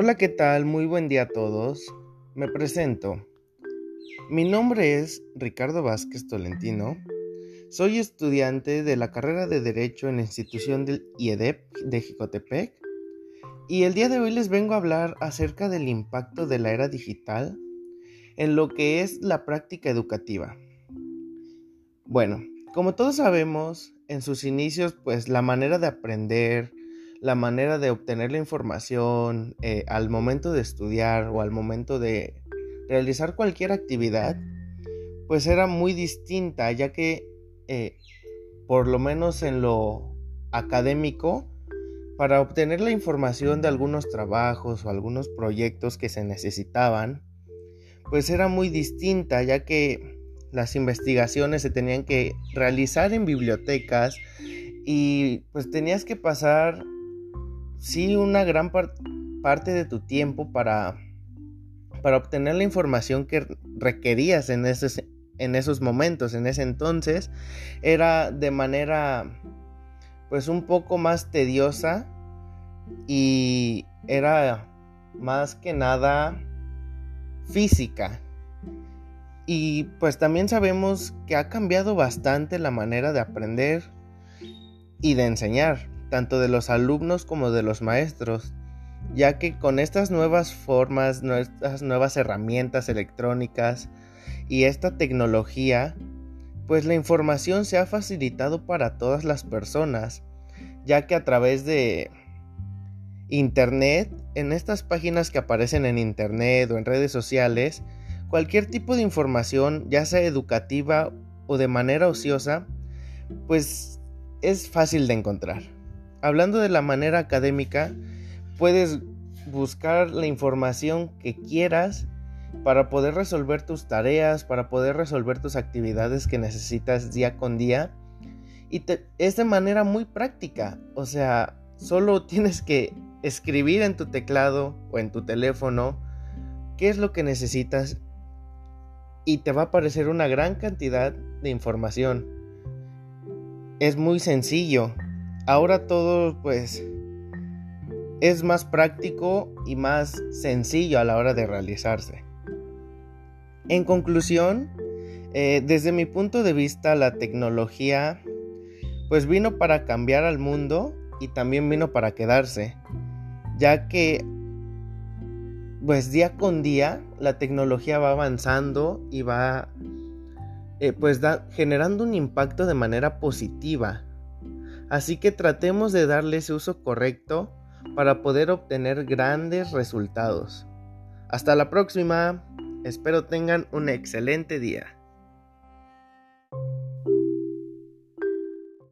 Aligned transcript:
Hola, 0.00 0.16
¿qué 0.16 0.28
tal? 0.28 0.64
Muy 0.64 0.86
buen 0.86 1.08
día 1.08 1.22
a 1.22 1.28
todos. 1.28 1.92
Me 2.36 2.46
presento. 2.46 3.26
Mi 4.30 4.48
nombre 4.48 5.00
es 5.00 5.24
Ricardo 5.34 5.82
Vázquez 5.82 6.28
Tolentino. 6.28 6.96
Soy 7.68 7.98
estudiante 7.98 8.84
de 8.84 8.94
la 8.94 9.10
carrera 9.10 9.48
de 9.48 9.60
Derecho 9.60 10.08
en 10.08 10.18
la 10.18 10.22
institución 10.22 10.84
del 10.84 11.04
IEDEP 11.18 11.78
de 11.84 12.00
Jicotepec. 12.00 12.74
Y 13.68 13.82
el 13.82 13.94
día 13.94 14.08
de 14.08 14.20
hoy 14.20 14.30
les 14.30 14.48
vengo 14.48 14.74
a 14.74 14.76
hablar 14.76 15.16
acerca 15.20 15.68
del 15.68 15.88
impacto 15.88 16.46
de 16.46 16.60
la 16.60 16.70
era 16.70 16.88
digital 16.88 17.58
en 18.36 18.54
lo 18.54 18.68
que 18.68 19.00
es 19.00 19.20
la 19.20 19.44
práctica 19.44 19.90
educativa. 19.90 20.56
Bueno, 22.04 22.40
como 22.72 22.94
todos 22.94 23.16
sabemos, 23.16 23.96
en 24.06 24.22
sus 24.22 24.44
inicios, 24.44 24.96
pues 25.02 25.26
la 25.26 25.42
manera 25.42 25.80
de 25.80 25.88
aprender, 25.88 26.72
la 27.20 27.34
manera 27.34 27.78
de 27.78 27.90
obtener 27.90 28.30
la 28.30 28.38
información 28.38 29.56
eh, 29.62 29.84
al 29.88 30.08
momento 30.08 30.52
de 30.52 30.60
estudiar 30.60 31.28
o 31.28 31.40
al 31.40 31.50
momento 31.50 31.98
de 31.98 32.42
realizar 32.88 33.34
cualquier 33.34 33.72
actividad, 33.72 34.36
pues 35.26 35.46
era 35.46 35.66
muy 35.66 35.92
distinta, 35.92 36.70
ya 36.72 36.92
que 36.92 37.28
eh, 37.66 37.98
por 38.66 38.86
lo 38.86 38.98
menos 38.98 39.42
en 39.42 39.60
lo 39.60 40.14
académico, 40.52 41.46
para 42.16 42.40
obtener 42.40 42.80
la 42.80 42.90
información 42.90 43.62
de 43.62 43.68
algunos 43.68 44.08
trabajos 44.08 44.84
o 44.84 44.90
algunos 44.90 45.28
proyectos 45.28 45.98
que 45.98 46.08
se 46.08 46.24
necesitaban, 46.24 47.22
pues 48.10 48.28
era 48.30 48.48
muy 48.48 48.70
distinta, 48.70 49.42
ya 49.42 49.64
que 49.64 50.18
las 50.50 50.74
investigaciones 50.74 51.62
se 51.62 51.70
tenían 51.70 52.04
que 52.04 52.32
realizar 52.54 53.12
en 53.12 53.24
bibliotecas 53.24 54.16
y 54.84 55.44
pues 55.52 55.70
tenías 55.70 56.04
que 56.04 56.16
pasar 56.16 56.84
sí 57.78 58.16
una 58.16 58.44
gran 58.44 58.70
parte 58.70 59.72
de 59.72 59.84
tu 59.84 60.00
tiempo 60.00 60.52
para, 60.52 60.96
para 62.02 62.18
obtener 62.18 62.56
la 62.56 62.64
información 62.64 63.26
que 63.26 63.46
requerías 63.78 64.50
en 64.50 64.66
esos, 64.66 65.02
en 65.38 65.54
esos 65.54 65.80
momentos, 65.80 66.34
en 66.34 66.46
ese 66.46 66.62
entonces, 66.62 67.30
era 67.82 68.30
de 68.30 68.50
manera 68.50 69.24
pues 70.28 70.48
un 70.48 70.64
poco 70.64 70.98
más 70.98 71.30
tediosa 71.30 72.06
y 73.06 73.86
era 74.06 74.66
más 75.14 75.54
que 75.54 75.72
nada 75.72 76.38
física. 77.46 78.20
Y 79.46 79.84
pues 79.98 80.18
también 80.18 80.48
sabemos 80.48 81.14
que 81.26 81.34
ha 81.34 81.48
cambiado 81.48 81.94
bastante 81.94 82.58
la 82.58 82.70
manera 82.70 83.14
de 83.14 83.20
aprender 83.20 83.84
y 85.00 85.14
de 85.14 85.24
enseñar 85.24 85.88
tanto 86.10 86.40
de 86.40 86.48
los 86.48 86.70
alumnos 86.70 87.24
como 87.24 87.50
de 87.50 87.62
los 87.62 87.82
maestros, 87.82 88.52
ya 89.14 89.38
que 89.38 89.58
con 89.58 89.78
estas 89.78 90.10
nuevas 90.10 90.52
formas, 90.52 91.22
estas 91.22 91.82
nuevas 91.82 92.16
herramientas 92.16 92.88
electrónicas 92.88 93.88
y 94.48 94.64
esta 94.64 94.96
tecnología, 94.96 95.94
pues 96.66 96.84
la 96.84 96.94
información 96.94 97.64
se 97.64 97.78
ha 97.78 97.86
facilitado 97.86 98.66
para 98.66 98.98
todas 98.98 99.24
las 99.24 99.44
personas, 99.44 100.22
ya 100.84 101.06
que 101.06 101.14
a 101.14 101.24
través 101.24 101.64
de 101.64 102.10
Internet, 103.30 104.10
en 104.34 104.52
estas 104.52 104.82
páginas 104.82 105.30
que 105.30 105.38
aparecen 105.38 105.84
en 105.84 105.98
Internet 105.98 106.70
o 106.70 106.78
en 106.78 106.84
redes 106.84 107.12
sociales, 107.12 107.82
cualquier 108.28 108.66
tipo 108.66 108.96
de 108.96 109.02
información, 109.02 109.86
ya 109.90 110.04
sea 110.06 110.20
educativa 110.20 111.12
o 111.46 111.58
de 111.58 111.68
manera 111.68 112.08
ociosa, 112.08 112.66
pues 113.46 114.00
es 114.42 114.68
fácil 114.68 115.06
de 115.08 115.14
encontrar. 115.14 115.77
Hablando 116.20 116.58
de 116.58 116.68
la 116.68 116.82
manera 116.82 117.18
académica, 117.18 117.92
puedes 118.58 119.00
buscar 119.46 120.10
la 120.10 120.26
información 120.26 121.10
que 121.18 121.36
quieras 121.36 122.06
para 122.64 122.88
poder 122.88 123.14
resolver 123.14 123.62
tus 123.62 123.86
tareas, 123.86 124.44
para 124.44 124.68
poder 124.68 124.96
resolver 124.96 125.38
tus 125.38 125.56
actividades 125.56 126.26
que 126.26 126.38
necesitas 126.38 127.12
día 127.12 127.36
con 127.36 127.58
día. 127.58 127.90
Y 128.70 128.84
es 129.18 129.36
de 129.36 129.44
manera 129.44 129.84
muy 129.84 130.04
práctica. 130.04 130.78
O 130.94 131.06
sea, 131.06 131.54
solo 131.76 132.22
tienes 132.26 132.62
que 132.62 132.92
escribir 133.22 133.82
en 133.82 133.96
tu 133.96 134.06
teclado 134.06 134.76
o 134.90 134.98
en 134.98 135.10
tu 135.10 135.24
teléfono 135.24 135.98
qué 136.76 136.88
es 136.88 136.98
lo 136.98 137.12
que 137.12 137.22
necesitas 137.22 137.98
y 139.24 139.38
te 139.38 139.52
va 139.52 139.62
a 139.62 139.64
aparecer 139.66 140.08
una 140.08 140.26
gran 140.26 140.54
cantidad 140.54 141.12
de 141.12 141.50
información. 141.50 142.26
Es 143.80 143.96
muy 143.96 144.20
sencillo, 144.20 144.94
ahora 145.48 145.86
todo 145.86 146.36
pues 146.42 146.84
es 148.20 148.44
más 148.44 148.66
práctico 148.66 149.50
y 149.66 149.76
más 149.76 150.22
sencillo 150.30 150.98
a 150.98 151.04
la 151.04 151.16
hora 151.16 151.32
de 151.32 151.46
realizarse. 151.46 152.22
En 153.70 153.84
conclusión, 153.84 154.68
eh, 155.32 155.62
desde 155.64 155.90
mi 155.90 156.04
punto 156.04 156.42
de 156.42 156.52
vista 156.52 156.94
la 156.94 157.14
tecnología 157.14 158.20
pues 159.08 159.24
vino 159.24 159.56
para 159.56 159.86
cambiar 159.86 160.24
al 160.24 160.38
mundo 160.38 160.94
y 161.18 161.28
también 161.28 161.70
vino 161.70 161.92
para 161.92 162.10
quedarse, 162.10 162.76
ya 163.56 163.88
que 163.88 164.22
pues 165.84 166.12
día 166.12 166.36
con 166.36 166.62
día 166.62 167.00
la 167.18 167.38
tecnología 167.38 167.98
va 167.98 168.10
avanzando 168.10 169.00
y 169.10 169.22
va 169.22 169.70
eh, 170.80 170.92
pues 170.92 171.22
generando 171.52 172.04
un 172.04 172.12
impacto 172.12 172.66
de 172.66 172.74
manera 172.74 173.18
positiva 173.18 174.02
Así 174.90 175.18
que 175.18 175.32
tratemos 175.32 175.92
de 175.92 176.06
darle 176.06 176.38
ese 176.38 176.52
uso 176.52 176.82
correcto 176.82 177.52
para 177.94 178.22
poder 178.22 178.50
obtener 178.50 179.04
grandes 179.04 179.72
resultados. 179.72 180.66
Hasta 181.28 181.54
la 181.54 181.70
próxima. 181.70 182.44
Espero 182.84 183.24
tengan 183.24 183.66
un 183.72 183.88
excelente 183.88 184.58
día. 184.58 184.97